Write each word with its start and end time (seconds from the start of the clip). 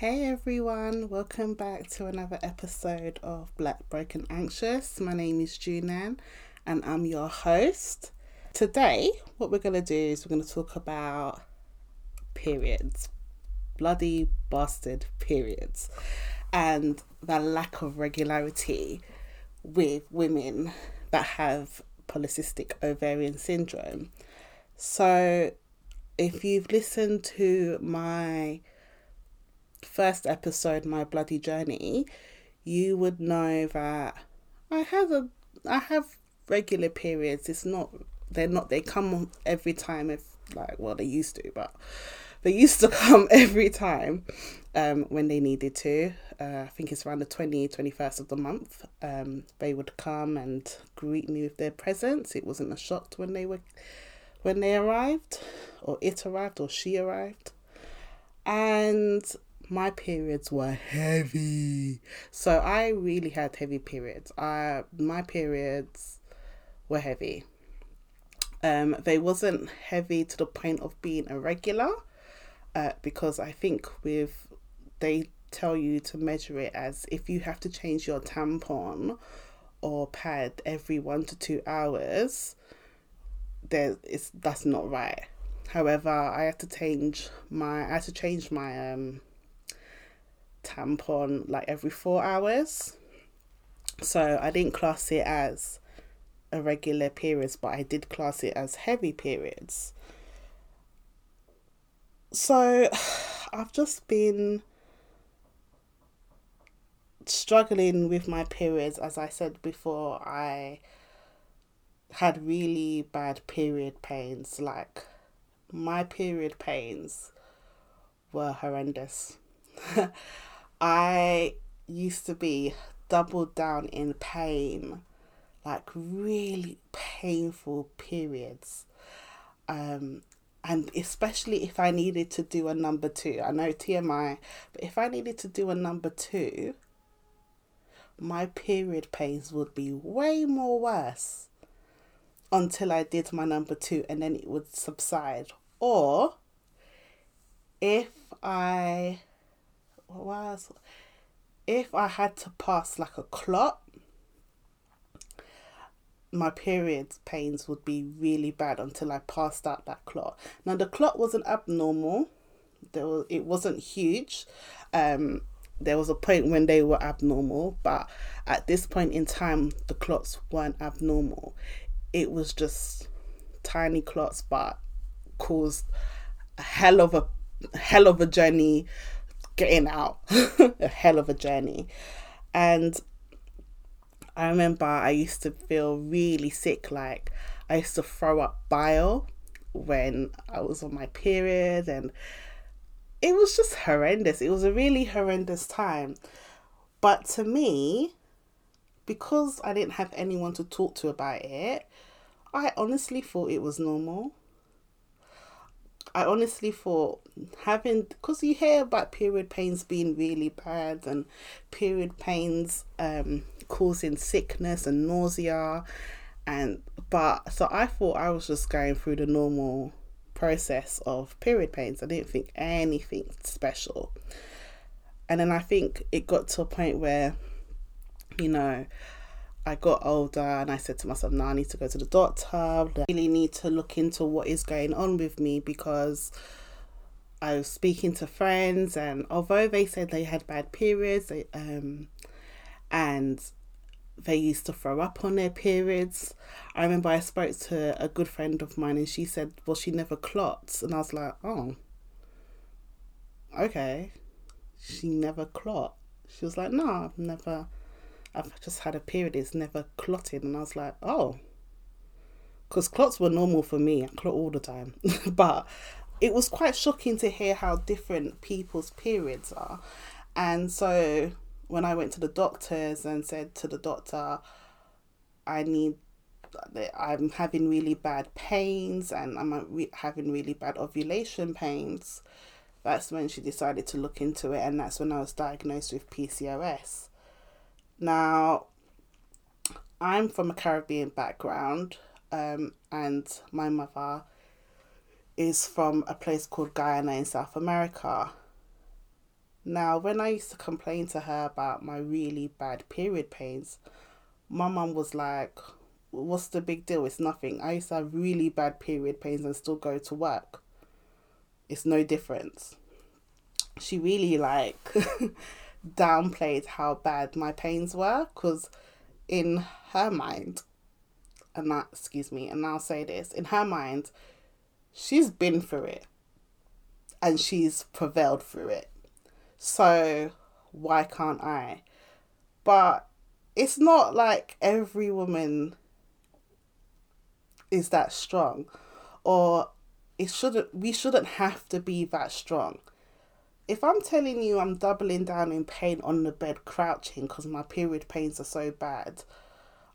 Hey 0.00 0.26
everyone, 0.26 1.08
welcome 1.08 1.54
back 1.54 1.88
to 1.92 2.04
another 2.04 2.38
episode 2.42 3.18
of 3.22 3.56
Black 3.56 3.88
Broken 3.88 4.26
Anxious. 4.28 5.00
My 5.00 5.14
name 5.14 5.40
is 5.40 5.56
Junan 5.56 6.18
and 6.66 6.84
I'm 6.84 7.06
your 7.06 7.30
host. 7.30 8.10
Today, 8.52 9.10
what 9.38 9.50
we're 9.50 9.56
going 9.56 9.72
to 9.72 9.80
do 9.80 9.94
is 9.94 10.26
we're 10.26 10.36
going 10.36 10.46
to 10.46 10.54
talk 10.54 10.76
about 10.76 11.40
periods, 12.34 13.08
bloody 13.78 14.28
bastard 14.50 15.06
periods, 15.18 15.88
and 16.52 17.02
the 17.22 17.40
lack 17.40 17.80
of 17.80 17.96
regularity 17.96 19.00
with 19.62 20.02
women 20.10 20.72
that 21.10 21.24
have 21.24 21.80
polycystic 22.06 22.72
ovarian 22.82 23.38
syndrome. 23.38 24.10
So, 24.76 25.52
if 26.18 26.44
you've 26.44 26.70
listened 26.70 27.24
to 27.24 27.78
my 27.80 28.60
first 29.86 30.26
episode, 30.26 30.84
My 30.84 31.04
Bloody 31.04 31.38
Journey, 31.38 32.06
you 32.64 32.96
would 32.96 33.20
know 33.20 33.66
that 33.68 34.16
I 34.70 34.80
have 34.80 35.10
a 35.12 35.28
I 35.68 35.78
have 35.78 36.16
regular 36.48 36.88
periods. 36.88 37.48
It's 37.48 37.64
not 37.64 37.90
they're 38.30 38.48
not 38.48 38.68
they 38.68 38.80
come 38.80 39.30
every 39.44 39.72
time 39.72 40.10
if 40.10 40.24
like 40.54 40.76
well 40.78 40.94
they 40.94 41.04
used 41.04 41.36
to, 41.36 41.50
but 41.54 41.74
they 42.42 42.52
used 42.52 42.80
to 42.80 42.88
come 43.04 43.28
every 43.30 43.70
time 43.70 44.24
um, 44.74 45.04
when 45.08 45.28
they 45.28 45.40
needed 45.40 45.74
to. 45.76 46.12
Uh, 46.38 46.64
I 46.64 46.70
think 46.76 46.92
it's 46.92 47.06
around 47.06 47.20
the 47.20 47.24
20, 47.24 47.66
21st 47.68 48.20
of 48.20 48.28
the 48.28 48.36
month. 48.36 48.84
Um, 49.02 49.44
they 49.58 49.72
would 49.72 49.96
come 49.96 50.36
and 50.36 50.76
greet 50.94 51.30
me 51.30 51.42
with 51.42 51.56
their 51.56 51.70
presents. 51.70 52.36
It 52.36 52.46
wasn't 52.46 52.72
a 52.72 52.76
shock 52.76 53.14
when 53.16 53.32
they 53.32 53.46
were 53.46 53.60
when 54.42 54.60
they 54.60 54.76
arrived, 54.76 55.40
or 55.82 55.98
it 56.00 56.24
arrived, 56.24 56.60
or 56.60 56.68
she 56.68 56.98
arrived. 56.98 57.52
And 58.44 59.24
my 59.68 59.90
periods 59.90 60.52
were 60.52 60.72
heavy. 60.72 62.00
So 62.30 62.58
I 62.58 62.88
really 62.88 63.30
had 63.30 63.56
heavy 63.56 63.78
periods. 63.78 64.32
I 64.38 64.84
my 64.96 65.22
periods 65.22 66.18
were 66.88 67.00
heavy. 67.00 67.44
Um, 68.62 68.96
they 69.04 69.18
wasn't 69.18 69.70
heavy 69.70 70.24
to 70.24 70.36
the 70.36 70.46
point 70.46 70.80
of 70.80 71.00
being 71.02 71.26
irregular, 71.28 71.90
uh, 72.74 72.92
because 73.02 73.38
I 73.38 73.52
think 73.52 73.88
with 74.02 74.48
they 75.00 75.28
tell 75.50 75.76
you 75.76 76.00
to 76.00 76.18
measure 76.18 76.58
it 76.58 76.72
as 76.74 77.06
if 77.10 77.28
you 77.28 77.40
have 77.40 77.60
to 77.60 77.68
change 77.68 78.06
your 78.06 78.20
tampon 78.20 79.18
or 79.80 80.06
pad 80.08 80.62
every 80.64 80.98
one 80.98 81.24
to 81.24 81.36
two 81.36 81.62
hours, 81.66 82.56
there 83.68 83.96
is 84.04 84.30
that's 84.34 84.64
not 84.64 84.90
right. 84.90 85.26
However, 85.68 86.10
I 86.10 86.44
had 86.44 86.58
to 86.60 86.66
change 86.68 87.28
my 87.50 87.84
I 87.84 87.94
had 87.94 88.02
to 88.04 88.12
change 88.12 88.50
my 88.50 88.92
um 88.92 89.20
tampon 90.66 91.48
like 91.48 91.64
every 91.68 91.90
four 91.90 92.22
hours. 92.22 92.96
So 94.02 94.38
I 94.42 94.50
didn't 94.50 94.74
class 94.74 95.10
it 95.10 95.26
as 95.26 95.78
irregular 96.52 97.08
periods, 97.08 97.56
but 97.56 97.68
I 97.68 97.82
did 97.82 98.08
class 98.08 98.42
it 98.42 98.52
as 98.54 98.74
heavy 98.74 99.12
periods. 99.12 99.94
So 102.32 102.90
I've 103.52 103.72
just 103.72 104.06
been 104.08 104.62
struggling 107.28 108.08
with 108.08 108.28
my 108.28 108.44
periods 108.44 108.98
as 108.98 109.18
I 109.18 109.28
said 109.28 109.60
before 109.62 110.20
I 110.26 110.80
had 112.12 112.46
really 112.46 113.02
bad 113.10 113.44
period 113.48 114.00
pains 114.00 114.60
like 114.60 115.04
my 115.72 116.04
period 116.04 116.56
pains 116.60 117.32
were 118.30 118.52
horrendous 118.52 119.38
I 120.80 121.54
used 121.86 122.26
to 122.26 122.34
be 122.34 122.74
doubled 123.08 123.54
down 123.54 123.86
in 123.86 124.14
pain, 124.14 125.02
like 125.64 125.88
really 125.94 126.78
painful 126.92 127.88
periods. 127.96 128.84
Um, 129.68 130.22
and 130.62 130.90
especially 130.96 131.64
if 131.64 131.78
I 131.78 131.90
needed 131.92 132.30
to 132.32 132.42
do 132.42 132.68
a 132.68 132.74
number 132.74 133.08
two, 133.08 133.40
I 133.44 133.52
know 133.52 133.68
TMI, 133.68 134.38
but 134.72 134.82
if 134.82 134.98
I 134.98 135.08
needed 135.08 135.38
to 135.38 135.48
do 135.48 135.70
a 135.70 135.74
number 135.74 136.10
two, 136.10 136.74
my 138.18 138.46
period 138.46 139.08
pains 139.12 139.52
would 139.52 139.74
be 139.74 139.92
way 139.92 140.44
more 140.44 140.80
worse 140.80 141.48
until 142.50 142.92
I 142.92 143.02
did 143.02 143.32
my 143.32 143.44
number 143.44 143.74
two 143.74 144.04
and 144.08 144.22
then 144.22 144.34
it 144.34 144.46
would 144.46 144.74
subside. 144.74 145.48
Or 145.78 146.34
if 147.80 148.10
I 148.42 149.20
was 150.08 150.72
if 151.66 151.94
I 151.94 152.06
had 152.08 152.36
to 152.38 152.50
pass 152.58 152.98
like 152.98 153.18
a 153.18 153.22
clot, 153.24 153.80
my 156.32 156.50
period 156.50 157.08
pains 157.24 157.68
would 157.68 157.84
be 157.84 158.06
really 158.18 158.50
bad 158.50 158.78
until 158.78 159.12
I 159.12 159.20
passed 159.20 159.66
out 159.66 159.86
that 159.86 160.04
clot. 160.04 160.38
Now 160.64 160.76
the 160.76 160.86
clot 160.86 161.18
wasn't 161.18 161.46
abnormal. 161.46 162.28
There 162.92 163.06
was 163.06 163.24
it 163.28 163.44
wasn't 163.44 163.80
huge. 163.80 164.46
Um 164.92 165.42
there 165.78 165.98
was 165.98 166.08
a 166.08 166.14
point 166.14 166.48
when 166.48 166.66
they 166.66 166.82
were 166.82 167.02
abnormal, 167.02 167.78
but 167.82 168.08
at 168.46 168.66
this 168.66 168.86
point 168.86 169.12
in 169.12 169.26
time 169.26 169.72
the 169.88 169.94
clots 169.94 170.38
weren't 170.50 170.80
abnormal. 170.80 171.54
It 172.12 172.30
was 172.30 172.52
just 172.52 173.08
tiny 173.62 174.00
clots 174.00 174.42
but 174.42 174.78
caused 175.38 175.84
a 176.56 176.62
hell 176.62 177.00
of 177.00 177.14
a 177.14 177.26
hell 177.76 178.06
of 178.06 178.20
a 178.20 178.26
journey 178.26 178.86
getting 179.56 179.88
out. 179.88 180.18
a 180.30 180.88
hell 180.88 181.18
of 181.18 181.28
a 181.28 181.34
journey. 181.34 181.88
And 182.54 182.98
I 184.36 184.48
remember 184.48 184.84
I 184.84 185.10
used 185.10 185.42
to 185.42 185.50
feel 185.50 185.98
really 185.98 186.50
sick. 186.50 186.90
Like 186.90 187.32
I 187.68 187.76
used 187.76 187.94
to 187.96 188.02
throw 188.02 188.40
up 188.40 188.60
bile 188.68 189.28
when 189.72 190.30
I 190.48 190.60
was 190.60 190.82
on 190.82 190.94
my 190.94 191.06
period, 191.06 191.88
and 191.88 192.12
it 193.20 193.34
was 193.34 193.56
just 193.56 193.74
horrendous. 193.74 194.40
It 194.40 194.50
was 194.50 194.64
a 194.64 194.72
really 194.72 195.04
horrendous 195.04 195.66
time. 195.66 196.16
But 197.00 197.26
to 197.30 197.44
me, 197.44 198.14
because 199.04 199.60
I 199.64 199.74
didn't 199.74 199.92
have 199.92 200.12
anyone 200.14 200.52
to 200.54 200.64
talk 200.64 200.94
to 200.96 201.08
about 201.08 201.42
it, 201.42 201.86
I 202.52 202.72
honestly 202.76 203.20
thought 203.20 203.50
it 203.50 203.62
was 203.62 203.78
normal. 203.78 204.32
I 206.16 206.24
honestly 206.24 206.70
thought 206.70 207.20
having 207.58 208.04
because 208.04 208.42
you 208.42 208.54
hear 208.54 208.82
about 208.82 209.12
period 209.12 209.50
pains 209.50 209.84
being 209.84 210.16
really 210.16 210.48
bad 210.48 211.06
and 211.06 211.26
period 211.70 212.16
pains 212.18 212.86
um, 212.98 213.42
causing 213.68 214.16
sickness 214.16 214.86
and 214.86 215.06
nausea 215.06 215.84
and 216.46 216.82
but 217.10 217.52
so 217.52 217.68
I 217.70 217.84
thought 217.84 218.16
I 218.16 218.30
was 218.30 218.46
just 218.46 218.70
going 218.70 218.94
through 218.94 219.16
the 219.16 219.26
normal 219.26 219.92
process 220.32 221.02
of 221.04 221.38
period 221.40 221.72
pains. 221.72 222.02
I 222.02 222.06
didn't 222.06 222.30
think 222.30 222.50
anything 222.54 223.26
special. 223.44 224.12
And 225.28 225.38
then 225.38 225.50
I 225.50 225.58
think 225.58 226.04
it 226.12 226.26
got 226.26 226.48
to 226.48 226.62
a 226.62 226.66
point 226.66 226.98
where, 226.98 227.34
you 228.38 228.48
know, 228.48 228.86
I 229.66 229.74
got 229.74 230.06
older 230.06 230.40
and 230.40 230.70
I 230.70 230.76
said 230.76 231.00
to 231.00 231.08
myself, 231.08 231.32
now 231.32 231.46
I 231.46 231.52
need 231.52 231.68
to 231.70 231.76
go 231.76 231.88
to 231.88 231.98
the 231.98 232.06
doctor. 232.06 232.56
I 232.56 232.86
really 233.08 233.26
need 233.26 233.52
to 233.54 233.68
look 233.68 233.98
into 233.98 234.24
what 234.24 234.46
is 234.46 234.62
going 234.62 234.94
on 234.94 235.16
with 235.16 235.40
me 235.40 235.58
because 235.58 236.30
I 237.42 237.54
was 237.54 237.66
speaking 237.66 238.14
to 238.14 238.28
friends 238.28 238.96
and 238.96 239.26
although 239.28 239.66
they 239.66 239.84
said 239.84 240.10
they 240.10 240.22
had 240.22 240.46
bad 240.46 240.70
periods, 240.70 241.26
they, 241.26 241.46
um, 241.52 242.06
and 242.92 243.42
they 244.16 244.36
used 244.36 244.66
to 244.66 244.72
throw 244.72 245.00
up 245.00 245.24
on 245.24 245.34
their 245.34 245.50
periods. 245.50 246.32
I 246.76 246.84
remember 246.84 247.08
I 247.08 247.18
spoke 247.18 247.58
to 247.58 248.00
a 248.00 248.06
good 248.06 248.28
friend 248.28 248.62
of 248.62 248.78
mine 248.78 248.96
and 248.96 249.08
she 249.08 249.24
said, 249.24 249.52
well, 249.66 249.74
she 249.74 249.90
never 249.90 250.14
clots. 250.14 250.80
And 250.80 250.94
I 250.94 250.98
was 250.98 251.12
like, 251.12 251.34
oh, 251.42 251.74
okay. 253.58 254.12
She 254.80 255.08
never 255.08 255.44
clot. 255.44 255.96
She 256.28 256.44
was 256.44 256.56
like, 256.56 256.70
no, 256.70 256.86
I've 256.88 257.18
never 257.18 257.66
I've 258.36 258.60
just 258.60 258.80
had 258.80 258.94
a 258.94 259.00
period, 259.00 259.34
it's 259.34 259.54
never 259.54 259.84
clotted. 259.96 260.42
And 260.42 260.56
I 260.56 260.60
was 260.60 260.76
like, 260.76 260.94
oh. 261.02 261.38
Because 262.68 262.88
clots 262.88 263.18
were 263.18 263.30
normal 263.30 263.62
for 263.62 263.78
me, 263.78 264.04
I 264.04 264.08
clot 264.08 264.34
all 264.34 264.50
the 264.50 264.60
time. 264.60 264.94
but 265.26 265.66
it 266.20 266.34
was 266.34 266.48
quite 266.48 266.74
shocking 266.74 267.16
to 267.18 267.30
hear 267.30 267.54
how 267.54 267.76
different 267.76 268.40
people's 268.40 268.90
periods 268.90 269.52
are. 269.52 269.80
And 270.34 270.70
so 270.70 271.32
when 271.68 271.84
I 271.84 271.94
went 271.94 272.12
to 272.12 272.20
the 272.20 272.28
doctors 272.28 273.04
and 273.04 273.24
said 273.24 273.54
to 273.56 273.68
the 273.68 273.78
doctor, 273.78 274.40
I 275.46 275.62
need, 275.62 275.94
I'm 276.98 277.30
having 277.30 277.68
really 277.68 277.94
bad 277.94 278.34
pains 278.34 279.12
and 279.12 279.38
I'm 279.38 279.88
having 279.92 280.32
really 280.32 280.54
bad 280.54 280.76
ovulation 280.76 281.54
pains, 281.54 282.22
that's 282.82 283.10
when 283.10 283.28
she 283.28 283.40
decided 283.40 283.86
to 283.88 283.96
look 283.96 284.20
into 284.20 284.52
it. 284.52 284.60
And 284.60 284.78
that's 284.78 285.00
when 285.00 285.12
I 285.12 285.20
was 285.20 285.32
diagnosed 285.32 285.92
with 285.92 286.10
PCOS. 286.10 287.05
Now, 287.98 288.66
I'm 290.00 290.28
from 290.28 290.50
a 290.50 290.54
Caribbean 290.54 291.08
background, 291.08 291.96
um, 292.30 292.74
and 292.92 293.26
my 293.52 293.70
mother 293.70 294.24
is 295.36 295.66
from 295.66 296.04
a 296.06 296.14
place 296.14 296.46
called 296.46 296.74
Guyana 296.74 297.12
in 297.12 297.24
South 297.24 297.56
America. 297.56 298.32
Now, 299.64 299.98
when 299.98 300.20
I 300.20 300.28
used 300.28 300.50
to 300.50 300.56
complain 300.56 301.06
to 301.08 301.20
her 301.20 301.46
about 301.50 301.82
my 301.82 301.96
really 301.96 302.48
bad 302.58 302.88
period 302.88 303.30
pains, 303.30 303.78
my 304.48 304.68
mum 304.68 304.94
was 304.94 305.14
like, 305.14 305.58
What's 306.10 306.48
the 306.48 306.60
big 306.60 306.86
deal? 306.86 307.04
It's 307.04 307.20
nothing. 307.20 307.60
I 307.60 307.72
used 307.72 307.88
to 307.88 307.96
have 307.96 308.14
really 308.14 308.48
bad 308.48 308.80
period 308.80 309.20
pains 309.20 309.44
and 309.44 309.54
still 309.54 309.76
go 309.76 309.98
to 309.98 310.14
work. 310.14 310.62
It's 311.68 311.84
no 311.84 312.04
difference. 312.04 312.76
She 313.78 313.98
really 313.98 314.38
like 314.38 314.94
downplayed 315.94 316.66
how 316.66 316.94
bad 316.94 317.36
my 317.36 317.52
pains 317.52 317.94
were 317.94 318.26
because 318.34 318.70
in 319.28 319.64
her 319.90 320.10
mind, 320.10 320.62
and 321.54 321.70
that, 321.70 321.88
excuse 321.92 322.30
me, 322.30 322.48
and 322.48 322.64
I'll 322.64 322.78
say 322.78 323.04
this, 323.04 323.32
in 323.32 323.46
her 323.46 323.64
mind, 323.64 324.10
she's 324.92 325.30
been 325.30 325.60
through 325.60 325.84
it 325.84 326.06
and 327.22 327.40
she's 327.40 327.84
prevailed 327.92 328.42
through 328.42 328.68
it. 328.68 328.90
So 329.58 330.30
why 330.72 331.04
can't 331.04 331.42
I? 331.42 331.82
But 332.64 333.08
it's 333.54 333.78
not 333.78 334.14
like 334.14 334.56
every 334.60 335.10
woman 335.10 335.76
is 337.70 337.88
that 337.88 338.12
strong 338.12 338.66
or 339.24 339.70
it 340.18 340.30
shouldn't 340.30 340.72
we 340.74 340.92
shouldn't 340.92 341.26
have 341.26 341.68
to 341.68 341.80
be 341.80 342.04
that 342.04 342.30
strong 342.30 342.78
if 343.68 343.82
i'm 343.82 344.00
telling 344.00 344.42
you 344.42 344.58
i'm 344.58 344.76
doubling 344.76 345.24
down 345.24 345.52
in 345.52 345.64
pain 345.64 346.00
on 346.02 346.22
the 346.22 346.32
bed 346.32 346.64
crouching 346.64 347.24
because 347.24 347.46
my 347.46 347.62
period 347.62 348.06
pains 348.08 348.40
are 348.40 348.44
so 348.44 348.70
bad 348.70 349.22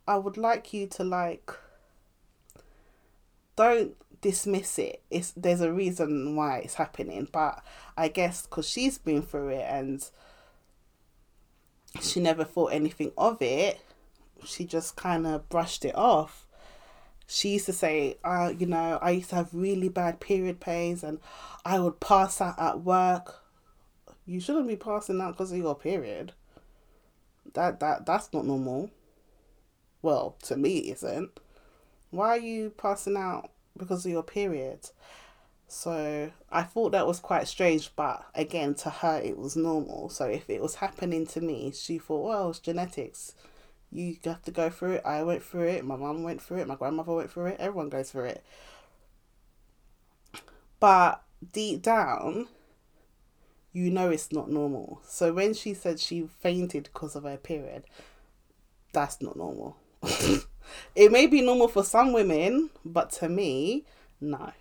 i 0.08 0.16
would 0.16 0.38
like 0.38 0.74
you 0.74 0.88
to 0.88 1.04
like 1.04 1.52
don't 3.56 3.96
dismiss 4.22 4.78
it 4.78 5.02
it's 5.10 5.32
there's 5.32 5.62
a 5.62 5.74
reason 5.74 6.36
why 6.36 6.60
it's 6.60 6.76
happening 6.76 7.28
but 7.32 7.64
i 7.98 8.08
guess 8.08 8.44
because 8.44 8.68
she's 8.68 8.98
been 8.98 9.22
through 9.22 9.50
it 9.50 9.66
and 9.68 10.10
she 12.00 12.20
never 12.20 12.44
thought 12.44 12.72
anything 12.72 13.12
of 13.18 13.42
it 13.42 13.82
she 14.46 14.64
just 14.64 14.96
kind 14.96 15.26
of 15.26 15.48
brushed 15.50 15.84
it 15.86 15.96
off 15.96 16.48
she 17.32 17.54
used 17.54 17.68
to 17.68 17.74
say, 17.74 18.18
uh, 18.26 18.52
you 18.58 18.66
know, 18.66 19.00
I 19.02 19.12
used 19.12 19.30
to 19.30 19.38
have 19.38 19.54
really 19.54 19.88
bad 19.88 20.20
period 20.20 20.60
pains 20.60 21.02
and 21.02 21.18
I 21.64 21.80
would 21.80 22.02
pass 22.02 22.42
out 22.42 22.60
at 22.60 22.82
work. 22.82 23.41
You 24.32 24.40
shouldn't 24.40 24.68
be 24.68 24.76
passing 24.76 25.20
out 25.20 25.34
because 25.34 25.52
of 25.52 25.58
your 25.58 25.76
period. 25.76 26.34
That 27.54 27.80
that 27.82 28.06
that's 28.06 28.32
not 28.34 28.46
normal. 28.46 28.90
Well, 30.02 30.38
to 30.44 30.56
me 30.56 30.78
it 30.78 30.94
isn't. 30.94 31.40
Why 32.12 32.30
are 32.30 32.38
you 32.38 32.70
passing 32.70 33.18
out 33.18 33.52
because 33.78 34.06
of 34.06 34.12
your 34.12 34.24
period? 34.24 34.90
So 35.68 36.32
I 36.50 36.64
thought 36.64 36.92
that 36.92 37.08
was 37.08 37.20
quite 37.20 37.48
strange, 37.48 37.92
but 37.96 38.26
again, 38.36 38.74
to 38.76 38.90
her 38.90 39.22
it 39.24 39.38
was 39.38 39.56
normal. 39.56 40.10
So 40.10 40.26
if 40.26 40.50
it 40.50 40.62
was 40.62 40.76
happening 40.76 41.26
to 41.28 41.42
me, 41.42 41.72
she 41.74 41.98
thought, 41.98 42.28
well, 42.28 42.50
it's 42.50 42.60
genetics 42.60 43.34
you 43.92 44.18
have 44.24 44.42
to 44.44 44.52
go 44.52 44.70
through 44.70 44.94
it. 44.94 45.06
I 45.06 45.24
went 45.24 45.44
through 45.44 45.68
it. 45.68 45.86
My 45.86 45.98
mum 45.98 46.24
went 46.24 46.42
through 46.42 46.60
it. 46.60 46.68
My 46.68 46.76
grandmother 46.76 47.14
went 47.14 47.32
through 47.32 47.48
it. 47.48 47.58
Everyone 47.60 47.90
goes 47.90 48.12
through 48.12 48.26
it. 48.26 48.44
But 50.80 51.22
deep 51.52 51.82
down, 51.82 52.48
you 53.74 53.90
know 53.90 54.10
it's 54.10 54.32
not 54.32 54.50
normal. 54.50 55.02
So 55.06 55.34
when 55.34 55.54
she 55.54 55.74
said 55.74 56.00
she 56.00 56.28
fainted 56.40 56.90
because 56.94 57.16
of 57.16 57.24
her 57.24 57.38
period, 57.38 57.84
that's 58.94 59.22
not 59.22 59.36
normal. 59.38 59.78
it 60.96 61.12
may 61.12 61.28
be 61.28 61.42
normal 61.42 61.68
for 61.68 61.84
some 61.84 62.14
women, 62.14 62.70
but 62.84 63.12
to 63.12 63.30
me, 63.30 63.86
no. 64.20 64.52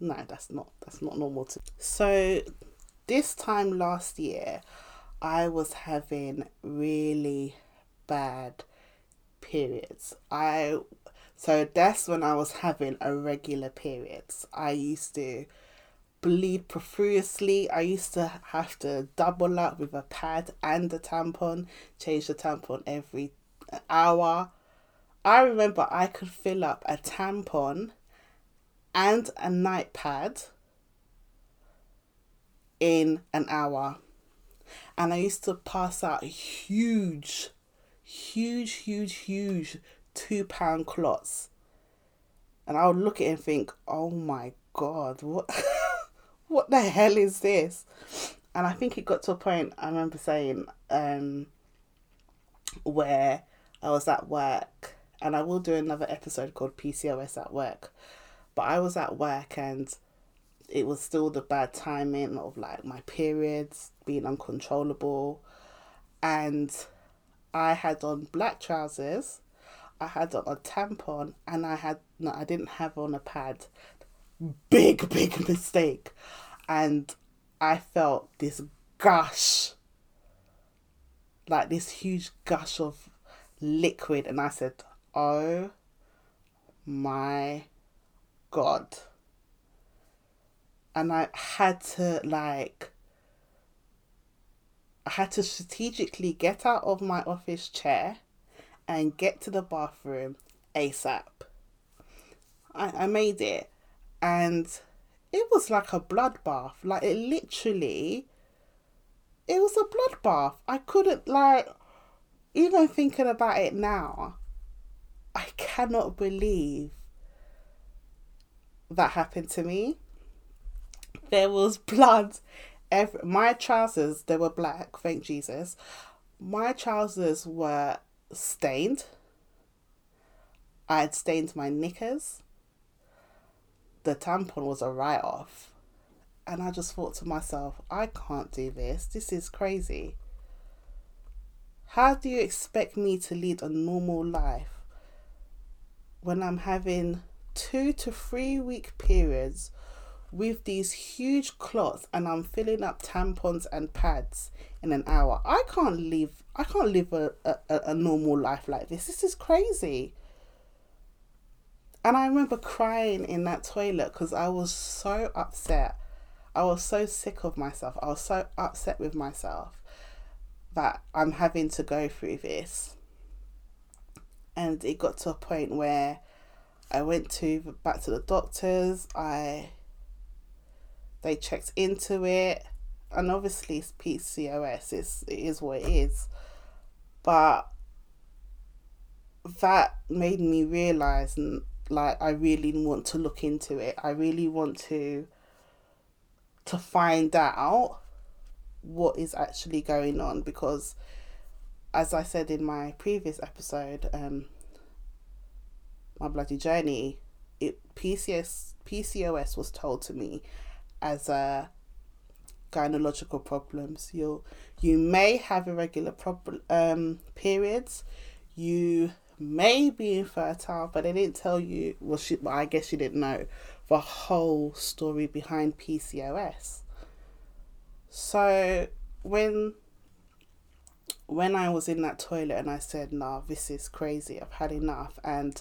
No, 0.00 0.16
that's 0.26 0.50
not 0.50 0.68
that's 0.84 1.00
not 1.00 1.16
normal 1.16 1.44
to 1.44 1.60
So 1.78 2.42
this 3.06 3.34
time 3.34 3.78
last 3.78 4.18
year 4.18 4.60
I 5.20 5.48
was 5.48 5.72
having 5.72 6.48
really 6.62 7.54
bad 8.08 8.64
periods. 9.40 10.14
I 10.30 10.78
so 11.36 11.68
that's 11.72 12.08
when 12.08 12.22
I 12.22 12.34
was 12.34 12.52
having 12.52 12.96
irregular 13.00 13.70
periods. 13.70 14.46
I 14.52 14.72
used 14.72 15.14
to 15.14 15.44
bleed 16.22 16.68
profusely. 16.68 17.70
I 17.70 17.80
used 17.80 18.14
to 18.14 18.32
have 18.46 18.78
to 18.78 19.08
double 19.16 19.60
up 19.60 19.78
with 19.78 19.92
a 19.92 20.02
pad 20.02 20.52
and 20.62 20.92
a 20.92 20.98
tampon, 20.98 21.66
change 21.98 22.28
the 22.28 22.34
tampon 22.34 22.82
every 22.86 23.32
hour. 23.90 24.50
I 25.24 25.42
remember 25.42 25.86
I 25.90 26.06
could 26.06 26.30
fill 26.30 26.64
up 26.64 26.82
a 26.86 26.96
tampon 26.96 27.90
and 28.94 29.28
a 29.36 29.50
night 29.50 29.92
pad 29.92 30.42
in 32.80 33.20
an 33.34 33.44
hour. 33.50 33.98
And 34.96 35.12
I 35.12 35.18
used 35.18 35.44
to 35.44 35.54
pass 35.54 36.02
out 36.02 36.24
huge 36.24 37.50
huge, 38.12 38.72
huge, 38.72 39.14
huge 39.14 39.78
two 40.14 40.44
pound 40.44 40.86
clots. 40.86 41.48
And 42.66 42.76
I 42.76 42.86
would 42.86 42.98
look 42.98 43.20
at 43.20 43.26
it 43.26 43.30
and 43.30 43.40
think, 43.40 43.72
oh 43.88 44.10
my 44.10 44.52
god, 44.72 45.22
what 45.22 45.48
what 46.52 46.70
the 46.70 46.80
hell 46.80 47.16
is 47.16 47.40
this? 47.40 47.84
And 48.54 48.66
I 48.66 48.72
think 48.72 48.98
it 48.98 49.04
got 49.04 49.22
to 49.24 49.32
a 49.32 49.36
point 49.36 49.72
I 49.78 49.88
remember 49.88 50.18
saying, 50.18 50.66
um, 50.90 51.46
where 52.84 53.42
I 53.82 53.90
was 53.90 54.06
at 54.08 54.28
work 54.28 54.94
and 55.20 55.34
I 55.34 55.42
will 55.42 55.60
do 55.60 55.74
another 55.74 56.06
episode 56.08 56.54
called 56.54 56.76
PCOS 56.76 57.40
at 57.40 57.52
work. 57.52 57.92
But 58.54 58.62
I 58.62 58.80
was 58.80 58.96
at 58.96 59.16
work 59.16 59.56
and 59.56 59.94
it 60.68 60.86
was 60.86 61.00
still 61.00 61.30
the 61.30 61.40
bad 61.40 61.72
timing 61.72 62.36
of 62.38 62.56
like 62.56 62.84
my 62.84 63.00
periods 63.02 63.90
being 64.04 64.26
uncontrollable 64.26 65.40
and 66.22 66.74
I 67.54 67.74
had 67.74 68.02
on 68.04 68.28
black 68.32 68.60
trousers, 68.60 69.40
I 70.00 70.06
had 70.06 70.34
on 70.34 70.44
a 70.46 70.56
tampon, 70.56 71.34
and 71.46 71.66
I 71.66 71.74
had 71.74 71.98
no, 72.18 72.32
I 72.34 72.44
didn't 72.44 72.68
have 72.70 72.96
on 72.96 73.14
a 73.14 73.18
pad. 73.18 73.66
Big, 74.70 75.08
big 75.10 75.48
mistake. 75.48 76.10
And 76.68 77.14
I 77.60 77.78
felt 77.78 78.30
this 78.38 78.62
gush, 78.98 79.72
like 81.48 81.68
this 81.68 81.90
huge 81.90 82.30
gush 82.44 82.80
of 82.80 83.10
liquid, 83.60 84.26
and 84.26 84.40
I 84.40 84.48
said, 84.48 84.74
Oh 85.14 85.70
my 86.86 87.64
god. 88.50 88.96
And 90.94 91.12
I 91.12 91.28
had 91.32 91.80
to 91.96 92.20
like 92.24 92.90
I 95.04 95.10
had 95.10 95.32
to 95.32 95.42
strategically 95.42 96.32
get 96.32 96.64
out 96.64 96.84
of 96.84 97.00
my 97.00 97.22
office 97.22 97.68
chair 97.68 98.18
and 98.86 99.16
get 99.16 99.40
to 99.42 99.50
the 99.50 99.62
bathroom 99.62 100.36
ASAP. 100.74 101.22
I, 102.74 103.04
I 103.04 103.06
made 103.06 103.40
it 103.40 103.68
and 104.22 104.66
it 105.32 105.46
was 105.50 105.68
like 105.68 105.92
a 105.92 106.00
bloodbath. 106.00 106.72
Like 106.82 107.02
it 107.02 107.16
literally 107.16 108.26
it 109.48 109.60
was 109.60 109.76
a 109.76 109.84
bloodbath. 109.84 110.54
I 110.66 110.78
couldn't 110.78 111.28
like 111.28 111.68
even 112.54 112.88
thinking 112.88 113.26
about 113.26 113.58
it 113.58 113.74
now, 113.74 114.36
I 115.34 115.46
cannot 115.56 116.16
believe 116.16 116.90
that 118.90 119.10
happened 119.10 119.50
to 119.50 119.62
me. 119.62 119.98
There 121.30 121.50
was 121.50 121.76
blood 121.78 122.38
every, 122.92 123.20
my 123.24 123.54
trousers 123.54 124.22
they 124.24 124.36
were 124.36 124.50
black 124.50 124.96
thank 124.98 125.24
jesus 125.24 125.76
my 126.38 126.72
trousers 126.72 127.46
were 127.46 127.96
stained 128.30 129.04
i 130.88 131.00
had 131.00 131.14
stained 131.14 131.56
my 131.56 131.70
knickers 131.70 132.41
the 134.04 134.14
tampon 134.14 134.64
was 134.64 134.82
a 134.82 134.90
write-off 134.90 135.70
and 136.46 136.62
i 136.62 136.70
just 136.70 136.94
thought 136.94 137.14
to 137.14 137.26
myself 137.26 137.80
i 137.90 138.06
can't 138.06 138.50
do 138.52 138.70
this 138.70 139.06
this 139.06 139.32
is 139.32 139.48
crazy 139.48 140.16
how 141.88 142.14
do 142.14 142.28
you 142.28 142.40
expect 142.40 142.96
me 142.96 143.18
to 143.18 143.34
lead 143.34 143.62
a 143.62 143.68
normal 143.68 144.24
life 144.24 144.80
when 146.20 146.42
i'm 146.42 146.58
having 146.58 147.22
two 147.54 147.92
to 147.92 148.10
three 148.10 148.58
week 148.58 148.96
periods 148.98 149.70
with 150.32 150.64
these 150.64 150.92
huge 150.92 151.58
clots 151.58 152.08
and 152.12 152.26
I'm 152.26 152.42
filling 152.42 152.82
up 152.82 153.02
tampons 153.02 153.66
and 153.70 153.92
pads 153.92 154.50
in 154.82 154.90
an 154.90 155.04
hour. 155.06 155.42
I 155.44 155.62
can't 155.68 156.00
live 156.00 156.42
I 156.56 156.64
can't 156.64 156.88
live 156.88 157.12
a, 157.12 157.32
a, 157.44 157.56
a 157.68 157.94
normal 157.94 158.38
life 158.38 158.66
like 158.66 158.88
this. 158.88 159.06
This 159.06 159.22
is 159.22 159.34
crazy. 159.34 160.14
And 162.04 162.16
I 162.16 162.26
remember 162.26 162.56
crying 162.56 163.24
in 163.24 163.44
that 163.44 163.62
toilet 163.62 164.12
because 164.12 164.32
I 164.32 164.48
was 164.48 164.72
so 164.72 165.30
upset. 165.34 165.96
I 166.54 166.64
was 166.64 166.82
so 166.82 167.06
sick 167.06 167.44
of 167.44 167.56
myself. 167.56 167.96
I 168.02 168.06
was 168.06 168.20
so 168.20 168.46
upset 168.58 168.98
with 168.98 169.14
myself 169.14 169.80
that 170.74 171.02
I'm 171.14 171.32
having 171.32 171.68
to 171.70 171.82
go 171.82 172.08
through 172.08 172.38
this. 172.38 172.96
And 174.56 174.84
it 174.84 174.98
got 174.98 175.18
to 175.18 175.30
a 175.30 175.34
point 175.34 175.74
where 175.74 176.20
I 176.90 177.02
went 177.02 177.30
to 177.32 177.76
back 177.82 178.02
to 178.02 178.10
the 178.10 178.20
doctors. 178.20 179.08
I 179.14 179.70
they 181.22 181.36
checked 181.36 181.72
into 181.76 182.26
it. 182.26 182.62
and 183.12 183.30
obviously 183.30 183.78
it's 183.78 183.92
PCOS. 183.98 184.92
It's 184.92 185.24
it 185.28 185.38
is 185.38 185.62
what 185.62 185.80
it 185.80 185.88
is, 185.88 186.28
but 187.22 187.68
that 189.60 189.96
made 190.08 190.40
me 190.40 190.64
realize 190.64 191.38
like 191.92 192.20
I 192.20 192.30
really 192.30 192.72
want 192.72 193.06
to 193.06 193.18
look 193.18 193.44
into 193.44 193.78
it. 193.78 193.94
I 194.02 194.10
really 194.10 194.48
want 194.48 194.78
to 194.88 195.26
to 196.64 196.78
find 196.78 197.34
out 197.34 198.00
what 198.82 199.18
is 199.18 199.34
actually 199.34 199.80
going 199.80 200.20
on 200.20 200.42
because 200.42 200.94
as 201.94 202.14
I 202.14 202.22
said 202.22 202.50
in 202.50 202.64
my 202.64 202.94
previous 202.98 203.40
episode, 203.42 204.08
um 204.12 204.46
my 206.18 206.28
bloody 206.28 206.56
journey, 206.56 207.18
it 207.60 207.78
PCS 207.94 208.74
PCOS 208.86 209.56
was 209.56 209.70
told 209.70 210.02
to 210.02 210.12
me 210.12 210.42
as 211.00 211.28
a 211.28 211.70
gynecological 212.72 213.44
problems. 213.44 214.10
You 214.12 214.42
you 214.80 214.98
may 214.98 215.36
have 215.36 215.68
irregular 215.68 216.12
prob- 216.12 216.60
um, 216.68 217.20
periods. 217.34 218.04
You 218.56 219.12
may 219.42 219.90
be 219.90 220.18
infertile, 220.18 220.90
but 220.92 221.04
they 221.04 221.12
didn't 221.12 221.36
tell 221.36 221.60
you. 221.60 221.96
Well, 222.00 222.18
she, 222.18 222.36
well, 222.36 222.54
I 222.54 222.64
guess 222.64 222.92
you 222.92 222.98
didn't 222.98 223.20
know 223.20 223.46
the 223.88 223.98
whole 223.98 224.72
story 224.74 225.26
behind 225.26 225.78
PCOS. 225.78 226.80
So 228.08 228.88
when 229.22 229.74
when 231.26 231.56
I 231.56 231.70
was 231.70 231.88
in 231.88 232.02
that 232.02 232.18
toilet 232.18 232.58
and 232.58 232.70
I 232.70 232.78
said, 232.78 233.12
"Nah, 233.12 233.40
this 233.46 233.70
is 233.70 233.88
crazy. 233.88 234.40
I've 234.40 234.52
had 234.52 234.72
enough," 234.72 235.18
and 235.24 235.60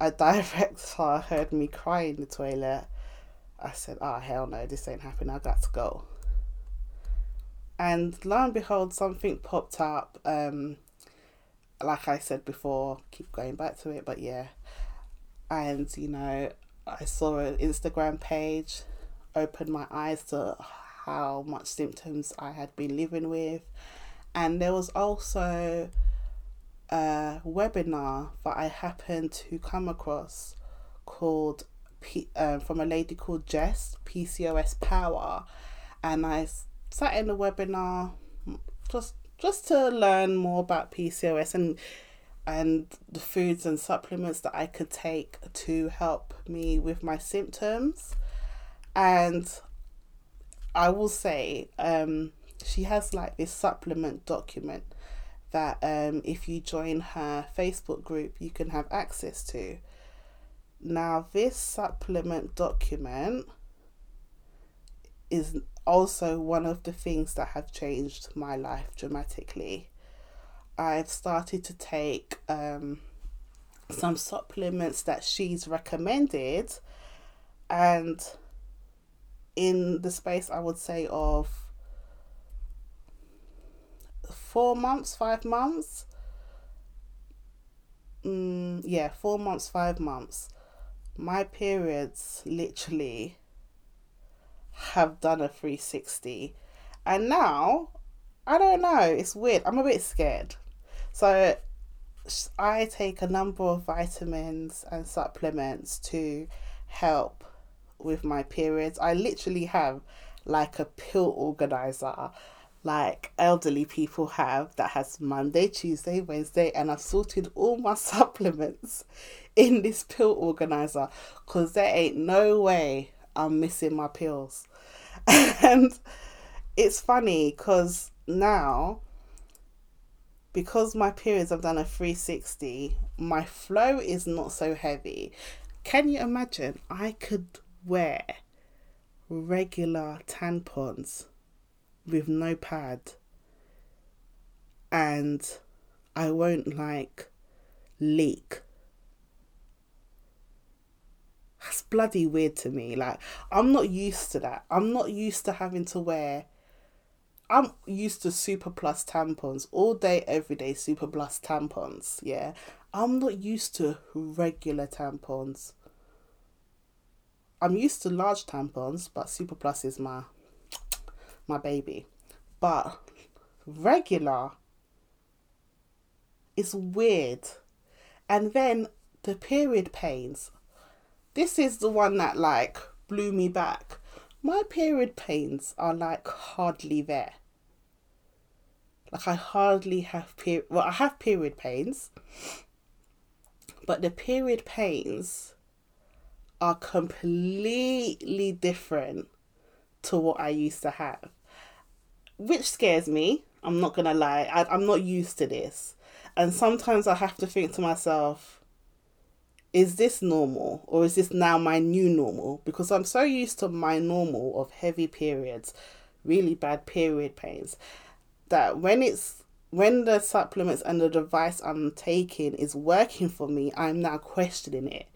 a 0.00 0.10
director 0.24 1.18
heard 1.18 1.52
me 1.52 1.66
cry 1.66 2.02
in 2.02 2.16
the 2.16 2.26
toilet. 2.26 2.86
I 3.58 3.72
said, 3.72 3.98
"Oh 4.00 4.18
hell 4.18 4.46
no, 4.46 4.66
this 4.66 4.88
ain't 4.88 5.02
happening. 5.02 5.34
I 5.34 5.38
got 5.38 5.62
to 5.62 5.68
go." 5.72 6.04
And 7.78 8.22
lo 8.24 8.44
and 8.44 8.54
behold, 8.54 8.92
something 8.92 9.38
popped 9.38 9.80
up. 9.80 10.18
Um, 10.24 10.76
like 11.82 12.08
I 12.08 12.18
said 12.18 12.44
before, 12.44 12.98
keep 13.10 13.30
going 13.32 13.54
back 13.54 13.78
to 13.80 13.90
it, 13.90 14.04
but 14.04 14.18
yeah. 14.18 14.48
And 15.50 15.88
you 15.96 16.08
know, 16.08 16.50
I 16.86 17.04
saw 17.04 17.38
an 17.38 17.56
Instagram 17.58 18.20
page, 18.20 18.82
opened 19.34 19.70
my 19.70 19.86
eyes 19.90 20.22
to 20.24 20.56
how 21.04 21.42
much 21.46 21.66
symptoms 21.66 22.32
I 22.38 22.52
had 22.52 22.74
been 22.76 22.96
living 22.96 23.28
with, 23.28 23.62
and 24.34 24.60
there 24.60 24.72
was 24.72 24.90
also 24.90 25.90
a 26.90 27.40
webinar 27.44 28.30
that 28.44 28.56
I 28.56 28.66
happened 28.66 29.32
to 29.32 29.58
come 29.58 29.88
across 29.88 30.56
called 31.06 31.64
P, 32.00 32.28
uh, 32.36 32.58
from 32.58 32.80
a 32.80 32.86
lady 32.86 33.14
called 33.14 33.46
Jess 33.46 33.96
PCOS 34.04 34.78
Power, 34.80 35.44
and 36.02 36.26
I 36.26 36.46
sat 36.90 37.16
in 37.16 37.28
the 37.28 37.36
webinar 37.36 38.12
just 38.90 39.14
just 39.40 39.66
to 39.68 39.88
learn 39.88 40.36
more 40.36 40.60
about 40.60 40.92
PCOS 40.92 41.54
and 41.54 41.78
and 42.46 42.86
the 43.10 43.20
foods 43.20 43.66
and 43.66 43.78
supplements 43.78 44.40
that 44.40 44.54
I 44.54 44.66
could 44.66 44.90
take 44.90 45.38
to 45.52 45.88
help 45.88 46.34
me 46.48 46.78
with 46.78 47.02
my 47.02 47.18
symptoms, 47.18 48.16
and 48.94 49.50
I 50.74 50.88
will 50.90 51.08
say 51.08 51.68
um, 51.78 52.32
she 52.64 52.84
has 52.84 53.14
like 53.14 53.36
this 53.36 53.50
supplement 53.50 54.26
document 54.26 54.84
that 55.52 55.78
um, 55.82 56.22
if 56.24 56.48
you 56.48 56.60
join 56.60 57.00
her 57.00 57.46
Facebook 57.56 58.02
group, 58.04 58.34
you 58.38 58.50
can 58.50 58.70
have 58.70 58.86
access 58.90 59.44
to. 59.44 59.78
Now, 60.80 61.26
this 61.32 61.56
supplement 61.56 62.54
document 62.54 63.46
is 65.28 65.56
also 65.86 66.38
one 66.38 66.66
of 66.66 66.82
the 66.82 66.92
things 66.92 67.34
that 67.34 67.48
have 67.48 67.72
changed 67.72 68.28
my 68.34 68.56
life 68.56 68.94
dramatically. 68.96 69.90
I've 70.78 71.08
started 71.08 71.64
to 71.64 71.74
take 71.74 72.38
um, 72.48 73.00
some 73.90 74.16
supplements 74.16 75.02
that 75.02 75.24
she's 75.24 75.68
recommended, 75.68 76.72
and 77.68 78.20
in 79.56 80.00
the 80.02 80.10
space, 80.10 80.50
I 80.50 80.60
would 80.60 80.78
say, 80.78 81.06
of 81.10 81.48
four 84.30 84.74
months, 84.74 85.14
five 85.14 85.44
months. 85.44 86.06
Mm, 88.24 88.82
yeah, 88.84 89.08
four 89.08 89.38
months, 89.38 89.68
five 89.68 90.00
months. 90.00 90.48
My 91.16 91.44
periods 91.44 92.42
literally 92.46 93.36
have 94.72 95.20
done 95.20 95.40
a 95.40 95.48
360. 95.48 96.54
And 97.06 97.28
now, 97.28 97.90
I 98.46 98.58
don't 98.58 98.80
know, 98.80 99.00
it's 99.00 99.34
weird. 99.34 99.62
I'm 99.64 99.78
a 99.78 99.84
bit 99.84 100.02
scared. 100.02 100.56
So, 101.12 101.56
I 102.58 102.84
take 102.84 103.22
a 103.22 103.26
number 103.26 103.64
of 103.64 103.84
vitamins 103.84 104.84
and 104.90 105.06
supplements 105.06 105.98
to 106.10 106.46
help 106.86 107.44
with 107.98 108.24
my 108.24 108.42
periods. 108.42 108.98
I 108.98 109.14
literally 109.14 109.64
have 109.66 110.00
like 110.44 110.78
a 110.78 110.84
pill 110.84 111.32
organizer 111.36 112.30
like 112.82 113.32
elderly 113.38 113.84
people 113.84 114.26
have 114.26 114.74
that 114.76 114.90
has 114.90 115.20
Monday, 115.20 115.68
Tuesday, 115.68 116.20
Wednesday, 116.20 116.70
and 116.74 116.90
I've 116.90 117.00
sorted 117.00 117.50
all 117.54 117.76
my 117.76 117.94
supplements 118.10 119.04
in 119.56 119.82
this 119.82 120.04
pill 120.04 120.32
organizer 120.32 121.08
because 121.44 121.72
there 121.72 121.94
ain't 121.94 122.16
no 122.16 122.60
way 122.60 123.10
I'm 123.36 123.60
missing 123.60 123.94
my 123.94 124.08
pills. 124.08 124.66
and 125.26 125.92
it's 126.76 127.00
funny 127.00 127.50
because 127.50 128.10
now, 128.26 129.00
because 130.52 130.94
my 130.94 131.10
periods 131.10 131.50
have 131.50 131.62
done 131.62 131.78
a 131.78 131.84
360, 131.84 132.96
my 133.18 133.44
flow 133.44 133.98
is 133.98 134.26
not 134.26 134.52
so 134.52 134.74
heavy. 134.74 135.32
Can 135.84 136.08
you 136.08 136.20
imagine? 136.20 136.78
I 136.90 137.12
could 137.12 137.46
wear 137.84 138.22
regular 139.28 140.18
tampons 140.26 141.26
with 142.06 142.28
no 142.28 142.56
pad 142.56 143.00
and 144.90 145.58
I 146.16 146.30
won't 146.30 146.76
like 146.76 147.30
leak. 148.00 148.62
That's 151.62 151.82
bloody 151.82 152.26
weird 152.26 152.56
to 152.56 152.70
me. 152.70 152.96
Like, 152.96 153.20
I'm 153.52 153.72
not 153.72 153.90
used 153.90 154.32
to 154.32 154.40
that. 154.40 154.64
I'm 154.70 154.92
not 154.92 155.10
used 155.12 155.44
to 155.44 155.52
having 155.52 155.84
to 155.86 155.98
wear. 156.00 156.46
I'm 157.50 157.72
used 157.86 158.22
to 158.22 158.30
Super 158.30 158.70
Plus 158.70 159.04
tampons 159.04 159.66
all 159.72 159.94
day, 159.94 160.24
every 160.26 160.56
day, 160.56 160.72
Super 160.74 161.06
Plus 161.06 161.38
tampons. 161.38 162.20
Yeah. 162.22 162.54
I'm 162.94 163.18
not 163.18 163.38
used 163.38 163.74
to 163.76 163.98
regular 164.14 164.86
tampons. 164.86 165.72
I'm 167.60 167.76
used 167.76 168.02
to 168.02 168.10
large 168.10 168.46
tampons, 168.46 169.10
but 169.12 169.28
Super 169.28 169.54
Plus 169.54 169.84
is 169.84 169.98
my 169.98 170.22
my 171.46 171.58
baby. 171.58 172.06
But 172.58 172.98
regular 173.66 174.52
is 176.56 176.74
weird. 176.74 177.46
And 178.28 178.52
then 178.52 178.88
the 179.24 179.34
period 179.34 179.92
pains. 179.92 180.50
This 181.34 181.58
is 181.58 181.78
the 181.78 181.90
one 181.90 182.16
that 182.18 182.36
like 182.36 182.78
blew 183.08 183.32
me 183.32 183.48
back. 183.48 183.98
My 184.42 184.62
period 184.68 185.16
pains 185.16 185.74
are 185.78 185.94
like 185.94 186.26
hardly 186.26 187.02
there. 187.02 187.34
Like 189.12 189.26
I 189.26 189.34
hardly 189.34 190.00
have 190.00 190.36
period 190.36 190.66
well 190.70 190.84
I 190.84 190.92
have 190.92 191.18
period 191.18 191.56
pains. 191.56 192.10
But 193.86 194.02
the 194.02 194.10
period 194.10 194.64
pains 194.64 195.54
are 196.60 196.74
completely 196.74 198.52
different 198.52 199.28
to 200.02 200.16
what 200.16 200.40
I 200.40 200.48
used 200.50 200.82
to 200.82 200.90
have 200.90 201.30
which 202.40 202.70
scares 202.70 203.06
me. 203.06 203.44
I'm 203.62 203.80
not 203.80 203.94
gonna 203.94 204.14
lie. 204.14 204.48
I, 204.50 204.64
I'm 204.64 204.86
not 204.86 205.02
used 205.02 205.36
to 205.38 205.46
this, 205.46 205.94
and 206.36 206.52
sometimes 206.54 207.06
I 207.06 207.14
have 207.14 207.36
to 207.36 207.46
think 207.46 207.74
to 207.74 207.82
myself, 207.82 208.59
is 209.72 209.96
this 209.96 210.20
normal 210.20 210.82
or 210.86 211.04
is 211.04 211.14
this 211.14 211.32
now 211.32 211.58
my 211.58 211.78
new 211.78 212.08
normal? 212.08 212.60
Because 212.64 212.90
I'm 212.90 213.04
so 213.04 213.22
used 213.22 213.58
to 213.60 213.68
my 213.68 213.98
normal 213.98 214.60
of 214.60 214.70
heavy 214.70 215.06
periods, 215.06 215.74
really 216.24 216.54
bad 216.54 216.86
period 216.86 217.36
pains, 217.36 217.76
that 218.48 218.78
when 218.78 219.02
it's 219.02 219.44
when 219.70 220.04
the 220.04 220.18
supplements 220.18 220.82
and 220.82 221.00
the 221.00 221.08
device 221.08 221.60
I'm 221.64 221.92
taking 221.92 222.54
is 222.54 222.74
working 222.74 223.28
for 223.28 223.46
me, 223.48 223.72
I'm 223.76 224.00
now 224.00 224.18
questioning 224.18 224.88
it. 224.88 225.06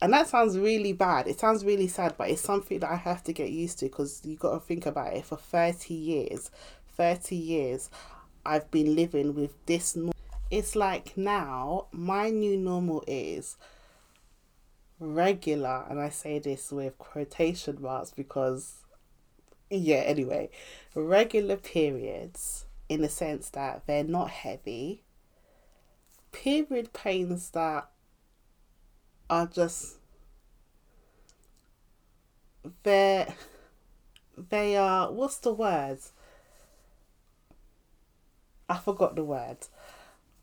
And 0.00 0.12
that 0.12 0.28
sounds 0.28 0.56
really 0.56 0.92
bad. 0.92 1.26
It 1.26 1.38
sounds 1.38 1.64
really 1.64 1.88
sad, 1.88 2.14
but 2.16 2.30
it's 2.30 2.40
something 2.40 2.78
that 2.78 2.90
I 2.90 2.96
have 2.96 3.22
to 3.24 3.32
get 3.32 3.50
used 3.50 3.80
to 3.80 3.86
because 3.86 4.22
you 4.24 4.36
got 4.36 4.52
to 4.52 4.60
think 4.60 4.86
about 4.86 5.12
it. 5.12 5.24
For 5.26 5.36
30 5.36 5.92
years, 5.92 6.50
30 6.96 7.36
years, 7.36 7.90
I've 8.46 8.70
been 8.70 8.94
living 8.94 9.34
with 9.34 9.52
this. 9.66 9.96
It's 10.50 10.74
like 10.74 11.16
now, 11.16 11.86
my 11.92 12.30
new 12.30 12.56
normal 12.56 13.04
is 13.06 13.56
regular, 14.98 15.84
and 15.88 16.00
I 16.00 16.08
say 16.08 16.38
this 16.38 16.72
with 16.72 16.98
quotation 16.98 17.80
marks 17.80 18.10
because 18.12 18.84
yeah, 19.70 19.98
anyway, 19.98 20.50
regular 20.94 21.56
periods 21.56 22.64
in 22.88 23.02
the 23.02 23.08
sense 23.08 23.50
that 23.50 23.82
they're 23.86 24.04
not 24.04 24.30
heavy. 24.30 25.02
Period 26.32 26.92
pains 26.92 27.50
that 27.50 27.90
are 29.28 29.46
just 29.46 29.96
they're 32.82 33.34
they 34.50 34.76
are 34.76 35.12
what's 35.12 35.38
the 35.38 35.52
word? 35.52 35.98
I 38.68 38.78
forgot 38.78 39.16
the 39.16 39.24
word. 39.24 39.58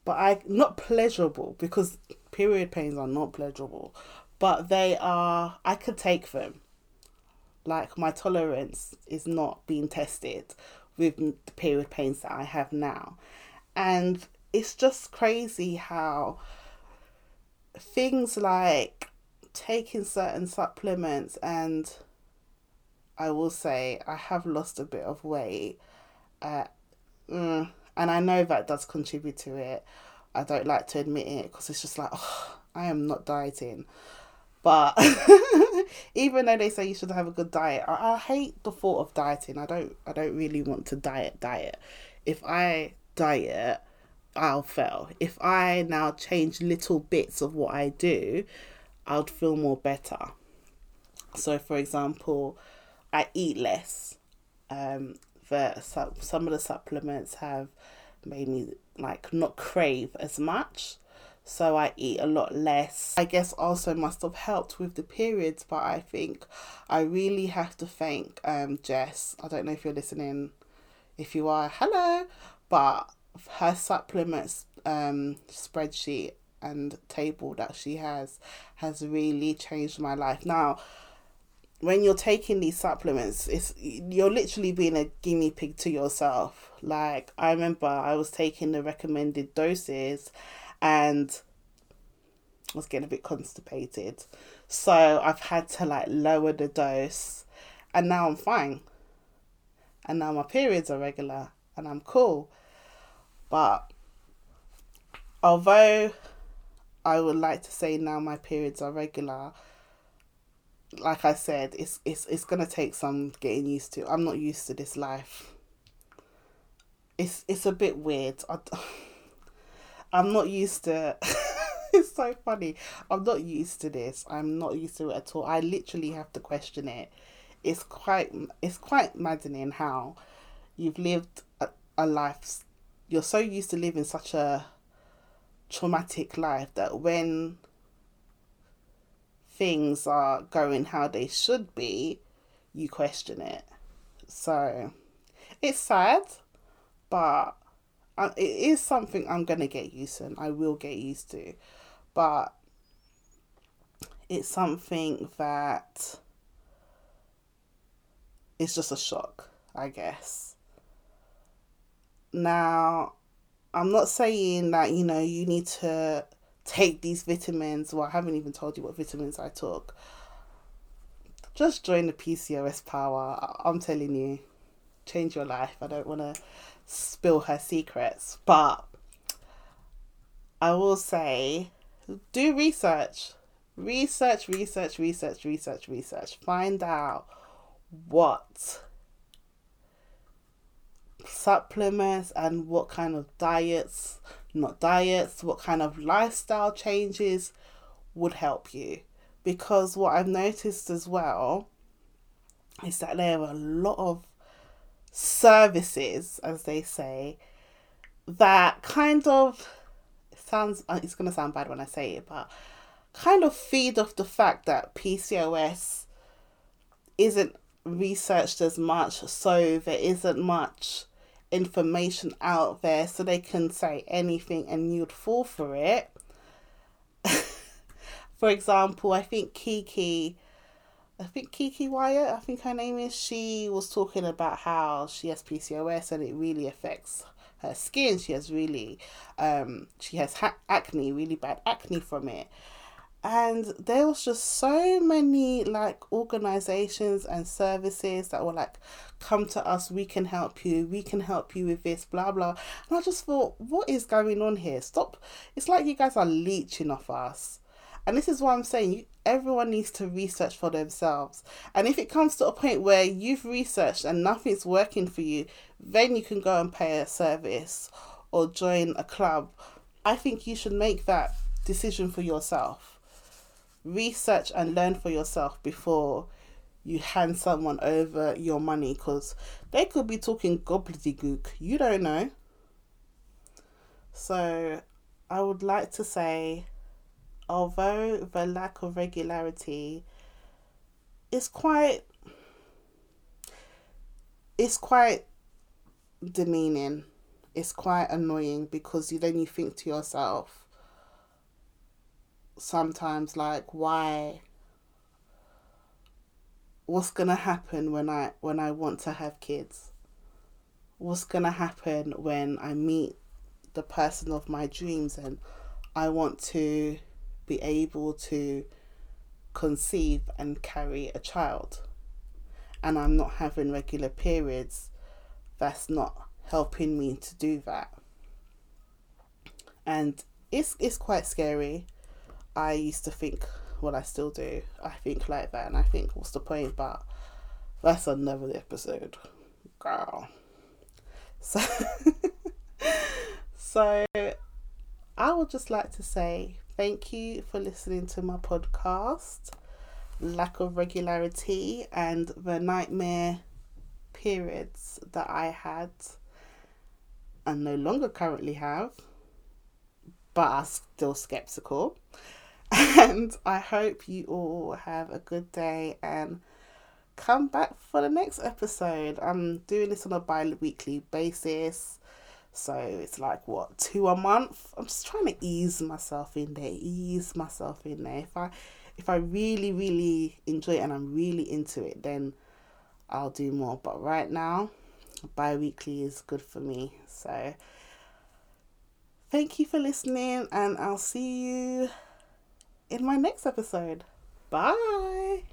But 0.06 0.18
I 0.18 0.40
not 0.46 0.78
pleasurable 0.78 1.56
because 1.60 1.98
period 2.32 2.72
pains 2.72 2.98
are 2.98 3.08
not 3.08 3.34
pleasurable. 3.34 3.94
But 4.40 4.70
they 4.70 4.98
are 4.98 5.58
I 5.66 5.76
could 5.76 5.98
take 5.98 6.32
them. 6.32 6.62
Like 7.66 7.98
my 7.98 8.12
tolerance 8.12 8.96
is 9.08 9.26
not 9.26 9.66
being 9.66 9.88
tested 9.88 10.54
with 10.98 11.18
the 11.18 11.52
period 11.56 11.90
pains 11.90 12.22
that 12.22 12.32
I 12.32 12.44
have 12.44 12.72
now. 12.72 13.18
And 13.76 14.26
it's 14.54 14.76
just 14.76 15.12
crazy 15.12 15.76
how 15.76 16.40
things 17.78 18.38
like 18.38 19.10
taking 19.54 20.04
certain 20.04 20.48
supplements 20.48 21.38
and 21.38 21.92
I 23.18 23.32
will 23.32 23.50
say 23.50 24.00
I 24.06 24.16
have 24.16 24.46
lost 24.46 24.80
a 24.80 24.84
bit 24.84 25.04
of 25.04 25.24
weight. 25.24 25.80
Uh, 26.42 26.66
and 27.98 28.12
I 28.12 28.20
know 28.20 28.44
that 28.44 28.68
does 28.68 28.86
contribute 28.86 29.38
to 29.38 29.56
it. 29.56 29.84
I 30.34 30.44
don't 30.44 30.68
like 30.68 30.88
to 30.88 31.00
admit 31.00 31.28
it 31.28 31.44
because 31.44 31.70
it's 31.70 31.82
just 31.82 31.98
like, 31.98 32.10
oh, 32.12 32.58
I 32.76 32.86
am 32.86 33.08
not 33.08 33.26
dieting. 33.26 33.86
But 34.64 34.98
even 36.16 36.48
though 36.48 36.58
they 36.58 36.70
say 36.70 36.88
you 36.88 36.96
should 36.96 37.12
have 37.12 37.28
a 37.28 37.32
good 37.32 37.52
diet, 37.52 37.84
I, 37.88 38.14
I 38.14 38.18
hate 38.18 38.62
the 38.64 38.72
thought 38.72 39.00
of 39.00 39.14
dieting. 39.14 39.58
I 39.58 39.66
don't 39.66 39.96
I 40.08 40.12
don't 40.12 40.36
really 40.36 40.62
want 40.62 40.88
to 40.88 40.96
diet 40.96 41.40
diet. 41.40 41.78
If 42.26 42.44
I 42.44 42.94
diet, 43.16 43.82
I'll 44.36 44.64
fail. 44.64 45.10
If 45.20 45.38
I 45.40 45.86
now 45.88 46.12
change 46.12 46.62
little 46.62 47.00
bits 47.00 47.42
of 47.42 47.54
what 47.54 47.76
I 47.76 47.90
do, 47.90 48.44
I'd 49.06 49.30
feel 49.30 49.56
more 49.56 49.78
better. 49.78 50.32
So 51.36 51.60
for 51.60 51.78
example, 51.78 52.58
I 53.14 53.28
eat 53.34 53.58
less. 53.58 54.18
Um, 54.70 55.16
the 55.50 55.80
some 55.82 56.48
of 56.48 56.52
the 56.54 56.60
supplements 56.60 57.36
have 57.36 57.70
made 58.26 58.48
me 58.48 58.74
like 58.98 59.32
not 59.32 59.56
crave 59.56 60.16
as 60.20 60.40
much 60.40 60.98
so 61.48 61.78
I 61.78 61.94
eat 61.96 62.20
a 62.20 62.26
lot 62.26 62.56
less. 62.56 63.14
I 63.18 63.26
guess 63.26 63.54
also 63.54 63.94
must 63.94 64.24
have 64.24 64.34
helped 64.34 64.80
with 64.80 64.96
the 64.96 65.04
periods, 65.04 65.64
but 65.64 65.84
I 65.84 66.00
think 66.00 66.44
I 66.90 67.02
really 67.02 67.46
have 67.46 67.78
to 67.78 67.86
thank 67.86 68.42
um 68.44 68.80
Jess. 68.82 69.36
I 69.42 69.48
don't 69.48 69.66
know 69.66 69.72
if 69.72 69.86
you're 69.86 69.94
listening. 69.94 70.52
If 71.18 71.36
you 71.36 71.48
are, 71.48 71.70
hello. 71.72 72.26
But 72.68 73.12
her 73.60 73.76
supplements 73.76 74.66
um 74.86 75.36
spreadsheet 75.48 76.32
and 76.62 76.98
table 77.08 77.54
that 77.56 77.76
she 77.76 77.98
has 77.98 78.40
has 78.78 79.06
really 79.06 79.54
changed 79.54 80.00
my 80.00 80.16
life. 80.16 80.48
Now, 80.48 80.80
when 81.86 82.04
you're 82.04 82.16
taking 82.16 82.60
these 82.60 82.78
supplements, 82.78 83.48
it's 83.48 83.74
you're 83.78 84.32
literally 84.32 84.72
being 84.72 84.98
a 84.98 85.12
guinea 85.22 85.52
pig 85.52 85.78
to 85.78 85.90
yourself. 85.92 86.72
Like 86.82 87.32
I 87.38 87.52
remember 87.52 87.86
I 87.86 88.16
was 88.16 88.32
taking 88.32 88.72
the 88.72 88.82
recommended 88.82 89.54
doses 89.54 90.32
and 90.82 91.30
I 92.74 92.78
was 92.78 92.88
getting 92.88 93.06
a 93.06 93.10
bit 93.10 93.22
constipated. 93.22 94.24
So 94.68 95.22
I've 95.24 95.40
had 95.40 95.70
to 95.70 95.86
like 95.86 96.08
lower 96.08 96.54
the 96.54 96.68
dose 96.68 97.46
and 97.94 98.10
now 98.10 98.28
I'm 98.28 98.36
fine. 98.36 98.82
And 100.06 100.20
now 100.20 100.32
my 100.32 100.44
periods 100.44 100.90
are 100.90 100.98
regular 100.98 101.50
and 101.78 101.88
I'm 101.88 102.02
cool. 102.02 102.50
But 103.50 103.92
although 105.44 106.12
I 107.06 107.22
would 107.22 107.36
like 107.36 107.62
to 107.62 107.72
say 107.72 107.98
now 107.98 108.20
my 108.20 108.38
periods 108.38 108.82
are 108.82 108.92
regular, 108.92 109.54
like 111.00 111.26
I 111.26 111.34
said, 111.34 111.76
it's 111.78 112.00
it's 112.06 112.26
it's 112.28 112.46
gonna 112.46 112.66
take 112.66 112.96
some 112.96 113.34
getting 113.40 113.66
used 113.66 113.94
to. 113.94 114.08
I'm 114.08 114.24
not 114.24 114.38
used 114.38 114.68
to 114.68 114.74
this 114.74 114.96
life. 114.96 115.54
It's 117.18 117.46
it's 117.48 117.66
a 117.66 117.72
bit 117.72 117.98
weird. 117.98 118.44
I, 118.50 118.58
I'm 120.14 120.32
not 120.34 120.50
used 120.50 120.86
to. 120.86 121.18
it's 121.94 122.16
so 122.16 122.36
funny. 122.46 122.76
I'm 123.10 123.24
not 123.24 123.42
used 123.42 123.82
to 123.82 123.90
this. 123.90 124.26
I'm 124.30 124.58
not 124.58 124.78
used 124.78 124.98
to 124.98 125.10
it 125.10 125.18
at 125.18 125.36
all. 125.36 125.46
I 125.46 125.60
literally 125.60 126.12
have 126.12 126.32
to 126.34 126.40
question 126.40 126.88
it. 126.88 127.12
It's 127.64 127.84
quite 127.84 128.34
it's 128.62 128.78
quite 128.78 129.16
maddening 129.16 129.72
how 129.72 130.16
you've 130.78 131.00
lived 131.00 131.42
a, 131.60 131.70
a 131.98 132.06
life. 132.06 132.64
You're 133.08 133.24
so 133.24 133.40
used 133.40 133.70
to 133.72 133.78
living 133.78 134.04
such 134.04 134.34
a 134.34 134.66
traumatic 135.70 136.38
life 136.38 136.70
that 136.76 137.00
when 137.00 137.58
things 139.56 140.06
are 140.06 140.44
going 140.44 140.86
how 140.86 141.08
they 141.08 141.28
should 141.28 141.74
be, 141.76 142.20
you 142.74 142.90
question 142.90 143.42
it. 143.42 143.64
So 144.28 144.92
it's 145.62 145.80
sad, 145.80 146.24
but 147.10 147.56
uh, 148.18 148.30
it 148.36 148.42
is 148.42 148.82
something 148.82 149.28
I'm 149.30 149.46
gonna 149.46 149.68
get 149.68 149.94
used 149.94 150.18
to 150.18 150.26
and 150.26 150.40
I 150.40 150.52
will 150.52 150.76
get 150.76 150.98
used 150.98 151.32
to. 151.32 151.54
But 152.14 152.54
it's 154.30 154.48
something 154.48 155.30
that 155.38 156.16
is 158.58 158.76
just 158.76 158.92
a 158.92 158.98
shock, 158.98 159.50
I 159.76 159.90
guess. 159.90 160.56
Now, 162.34 163.14
I'm 163.74 163.92
not 163.92 164.10
saying 164.10 164.72
that, 164.72 164.92
you 164.92 165.04
know, 165.04 165.20
you 165.20 165.46
need 165.46 165.68
to 165.68 166.26
take 166.66 167.02
these 167.02 167.24
vitamins. 167.24 167.94
Well, 167.94 168.08
I 168.08 168.12
haven't 168.12 168.36
even 168.36 168.52
told 168.52 168.78
you 168.78 168.84
what 168.84 168.98
vitamins 168.98 169.40
I 169.40 169.50
took. 169.50 169.96
Just 171.54 171.86
join 171.86 172.08
the 172.08 172.14
PCOS 172.14 172.86
power. 172.86 173.56
I'm 173.64 173.80
telling 173.80 174.14
you, 174.14 174.40
change 175.06 175.36
your 175.36 175.46
life. 175.46 175.78
I 175.82 175.88
don't 175.88 176.08
want 176.08 176.22
to 176.22 176.42
spill 176.86 177.42
her 177.42 177.58
secrets, 177.58 178.40
but 178.46 178.86
I 180.62 180.74
will 180.74 180.98
say 180.98 181.72
do 182.34 182.58
research. 182.58 183.34
Research, 183.78 184.48
research, 184.48 185.00
research, 185.00 185.46
research, 185.46 185.88
research. 185.88 186.38
Find 186.38 186.82
out 186.82 187.28
what 188.08 188.82
supplements 191.26 192.32
and 192.36 192.68
what 192.68 192.90
kind 192.90 193.16
of 193.16 193.26
diets 193.38 194.20
not 194.56 194.80
diets, 194.80 195.44
what 195.44 195.60
kind 195.60 195.82
of 195.82 195.98
lifestyle 195.98 196.72
changes 196.72 197.54
would 198.14 198.34
help 198.34 198.74
you. 198.74 199.00
Because 199.44 199.96
what 199.96 200.16
I've 200.16 200.28
noticed 200.28 200.90
as 200.90 201.08
well 201.08 201.70
is 202.86 203.00
that 203.00 203.18
there 203.18 203.40
are 203.40 203.52
a 203.52 203.54
lot 203.54 203.98
of 203.98 204.26
services, 205.12 206.40
as 206.44 206.64
they 206.64 206.82
say, 206.82 207.38
that 208.28 208.82
kind 208.82 209.28
of 209.28 209.70
sounds, 210.36 210.84
uh, 210.90 211.00
it's 211.04 211.16
going 211.16 211.30
to 211.30 211.36
sound 211.36 211.54
bad 211.54 211.70
when 211.70 211.80
I 211.80 211.86
say 211.86 212.16
it, 212.16 212.28
but 212.28 212.50
kind 213.14 213.44
of 213.44 213.56
feed 213.56 213.98
off 213.98 214.16
the 214.16 214.26
fact 214.26 214.66
that 214.66 214.94
PCOS 214.96 216.06
isn't 217.18 217.56
researched 217.86 218.62
as 218.62 218.78
much, 218.78 219.20
so 219.28 219.78
there 219.80 220.00
isn't 220.00 220.40
much 220.40 221.06
information 221.52 222.34
out 222.42 222.82
there 222.82 223.08
so 223.08 223.24
they 223.24 223.40
can 223.40 223.70
say 223.70 224.04
anything 224.08 224.68
and 224.68 224.94
you'd 224.94 225.12
fall 225.12 225.44
for 225.44 225.76
it. 225.76 226.10
for 228.36 228.50
example, 228.50 229.14
I 229.14 229.22
think 229.22 229.54
Kiki, 229.54 230.38
I 231.20 231.24
think 231.24 231.52
Kiki 231.52 231.88
Wyatt, 231.88 232.34
I 232.34 232.40
think 232.40 232.62
her 232.62 232.74
name 232.74 233.00
is, 233.00 233.16
she 233.16 233.70
was 233.70 233.90
talking 233.90 234.26
about 234.26 234.60
how 234.60 235.08
she 235.08 235.30
has 235.30 235.44
PCOS 235.44 236.12
and 236.12 236.24
it 236.24 236.34
really 236.34 236.68
affects 236.68 237.24
her 237.60 237.74
skin. 237.74 238.18
She 238.18 238.34
has 238.34 238.52
really, 238.52 239.00
um, 239.38 239.88
she 240.00 240.18
has 240.18 240.34
ha- 240.36 240.58
acne, 240.68 241.12
really 241.12 241.36
bad 241.36 241.62
acne 241.66 242.00
from 242.00 242.28
it 242.28 242.48
and 243.26 243.74
there 243.80 244.08
was 244.08 244.24
just 244.24 244.46
so 244.46 245.00
many 245.00 245.64
like 245.64 246.12
organizations 246.12 247.26
and 247.26 247.48
services 247.48 248.28
that 248.28 248.46
were 248.46 248.54
like 248.54 248.76
come 249.20 249.48
to 249.48 249.66
us 249.66 249.90
we 249.90 250.06
can 250.06 250.26
help 250.26 250.64
you 250.64 250.86
we 250.86 251.02
can 251.02 251.22
help 251.22 251.56
you 251.56 251.66
with 251.66 251.82
this 251.82 252.06
blah 252.06 252.32
blah. 252.32 252.56
And 252.88 253.00
i 253.00 253.02
just 253.02 253.26
thought 253.26 253.56
what 253.58 253.90
is 253.90 254.06
going 254.06 254.44
on 254.44 254.58
here? 254.58 254.80
Stop. 254.80 255.18
It's 255.56 255.68
like 255.68 255.88
you 255.88 255.96
guys 255.96 256.16
are 256.16 256.26
leeching 256.26 256.92
off 256.92 257.10
us. 257.10 257.60
And 258.06 258.16
this 258.16 258.28
is 258.28 258.42
what 258.42 258.54
i'm 258.54 258.64
saying 258.64 259.08
everyone 259.26 259.72
needs 259.72 259.90
to 259.90 260.08
research 260.08 260.56
for 260.56 260.70
themselves. 260.70 261.44
And 261.74 261.88
if 261.88 261.98
it 261.98 262.10
comes 262.10 262.36
to 262.36 262.46
a 262.46 262.54
point 262.54 262.84
where 262.84 263.04
you've 263.04 263.44
researched 263.44 264.06
and 264.06 264.24
nothing's 264.24 264.68
working 264.68 265.08
for 265.08 265.22
you 265.22 265.48
then 265.80 266.16
you 266.16 266.22
can 266.22 266.42
go 266.42 266.62
and 266.62 266.72
pay 266.72 267.00
a 267.00 267.08
service 267.08 267.90
or 268.32 268.46
join 268.46 268.94
a 268.98 269.04
club. 269.04 269.50
I 270.06 270.16
think 270.16 270.46
you 270.46 270.56
should 270.56 270.74
make 270.74 271.06
that 271.06 271.34
decision 271.66 272.12
for 272.12 272.22
yourself 272.22 272.95
research 273.86 274.52
and 274.56 274.76
learn 274.76 274.96
for 274.96 275.10
yourself 275.10 275.62
before 275.64 276.26
you 276.84 277.00
hand 277.00 277.38
someone 277.38 277.80
over 277.82 278.36
your 278.38 278.60
money 278.60 278.94
because 278.94 279.36
they 279.72 279.86
could 279.86 280.08
be 280.08 280.18
talking 280.18 280.60
gobbledygook. 280.60 281.48
You 281.60 281.78
don't 281.78 282.04
know. 282.04 282.30
So, 284.14 284.82
I 285.30 285.42
would 285.42 285.64
like 285.64 285.92
to 285.94 286.04
say, 286.04 286.66
although 287.50 288.18
the 288.18 288.46
lack 288.46 288.82
of 288.82 288.98
regularity 288.98 290.04
is 291.32 291.48
quite, 291.48 292.02
it's 294.58 294.78
quite 294.78 295.26
demeaning. 296.24 297.04
It's 297.54 297.72
quite 297.72 298.08
annoying 298.10 298.68
because 298.68 299.12
you 299.12 299.20
then 299.20 299.40
you 299.40 299.46
think 299.46 299.78
to 299.78 299.90
yourself 299.90 300.65
sometimes 302.58 303.36
like 303.36 303.74
why 303.74 304.42
what's 306.86 307.12
gonna 307.12 307.36
happen 307.36 307.92
when 307.92 308.10
I 308.10 308.32
when 308.42 308.60
I 308.60 308.72
want 308.72 309.00
to 309.02 309.14
have 309.14 309.40
kids? 309.40 309.92
What's 310.98 311.24
gonna 311.24 311.52
happen 311.52 312.14
when 312.18 312.58
I 312.62 312.74
meet 312.74 313.16
the 313.74 313.84
person 313.84 314.32
of 314.32 314.48
my 314.48 314.68
dreams 314.68 315.18
and 315.18 315.40
I 315.96 316.10
want 316.10 316.40
to 316.40 316.98
be 317.46 317.62
able 317.62 318.14
to 318.14 318.66
conceive 319.54 320.22
and 320.38 320.62
carry 320.62 321.12
a 321.14 321.20
child 321.20 321.82
and 322.86 323.00
I'm 323.00 323.18
not 323.18 323.34
having 323.34 323.72
regular 323.72 324.10
periods 324.10 324.92
that's 325.58 325.90
not 325.90 326.16
helping 326.46 327.00
me 327.00 327.16
to 327.16 327.36
do 327.36 327.64
that. 327.66 327.92
And 329.88 330.24
it's 330.52 330.76
it's 330.80 330.98
quite 330.98 331.26
scary. 331.26 331.88
I 332.56 332.74
used 332.74 333.06
to 333.06 333.12
think 333.12 333.46
well 333.82 333.96
I 333.96 334.02
still 334.02 334.30
do. 334.30 334.62
I 334.84 334.92
think 335.04 335.30
like 335.30 335.52
that 335.52 335.68
and 335.68 335.78
I 335.78 335.84
think 335.84 336.16
what's 336.16 336.32
the 336.32 336.40
point 336.40 336.76
but 336.76 337.04
that's 337.82 338.08
another 338.08 338.52
episode. 338.56 339.18
Girl. 339.80 340.28
So 341.40 341.60
so 343.56 344.06
I 345.18 345.34
would 345.34 345.50
just 345.50 345.70
like 345.70 345.92
to 345.94 346.04
say 346.04 346.58
thank 346.78 347.14
you 347.14 347.44
for 347.44 347.60
listening 347.60 348.08
to 348.08 348.22
my 348.22 348.38
podcast. 348.38 349.52
Lack 350.22 350.60
of 350.60 350.78
regularity 350.78 351.86
and 351.92 352.30
the 352.38 352.60
nightmare 352.60 353.42
periods 354.14 355.00
that 355.12 355.30
I 355.30 355.48
had 355.48 355.92
and 357.46 357.64
no 357.64 357.76
longer 357.76 358.10
currently 358.10 358.54
have, 358.54 358.92
but 360.34 360.48
are 360.48 360.66
still 360.66 361.14
skeptical. 361.14 361.98
And 362.78 363.36
I 363.46 363.60
hope 363.60 364.08
you 364.08 364.26
all 364.26 364.74
have 364.74 365.10
a 365.10 365.20
good 365.20 365.52
day 365.54 365.98
and 366.04 366.42
come 367.16 367.48
back 367.48 367.80
for 367.80 368.02
the 368.02 368.10
next 368.10 368.40
episode. 368.44 369.18
I'm 369.22 369.60
doing 369.60 369.90
this 369.90 370.06
on 370.06 370.12
a 370.12 370.20
bi 370.20 370.54
weekly 370.60 371.04
basis. 371.10 372.00
So 372.52 372.74
it's 372.74 373.18
like 373.20 373.48
what, 373.48 373.78
two 373.78 374.08
a 374.08 374.16
month? 374.16 374.74
I'm 374.78 374.86
just 374.86 375.08
trying 375.08 375.26
to 375.28 375.36
ease 375.40 375.82
myself 375.82 376.36
in 376.36 376.54
there, 376.54 376.72
ease 376.72 377.36
myself 377.36 377.86
in 377.86 378.04
there. 378.04 378.20
If 378.20 378.36
I 378.36 378.50
if 378.98 379.10
I 379.10 379.16
really, 379.16 379.72
really 379.72 380.40
enjoy 380.46 380.74
it 380.74 380.80
and 380.80 380.92
I'm 380.92 381.14
really 381.14 381.50
into 381.50 381.84
it, 381.86 382.04
then 382.04 382.34
I'll 383.10 383.30
do 383.30 383.52
more. 383.52 383.80
But 383.82 384.02
right 384.02 384.30
now, 384.30 384.70
bi 385.36 385.56
weekly 385.56 386.04
is 386.04 386.22
good 386.22 386.42
for 386.42 386.60
me. 386.60 386.94
So 387.08 387.54
thank 389.32 389.60
you 389.60 389.66
for 389.66 389.80
listening, 389.80 390.48
and 390.52 390.78
I'll 390.78 390.98
see 390.98 391.42
you 391.42 391.90
in 392.90 393.06
my 393.06 393.16
next 393.16 393.46
episode. 393.46 394.04
Bye. 394.50 395.44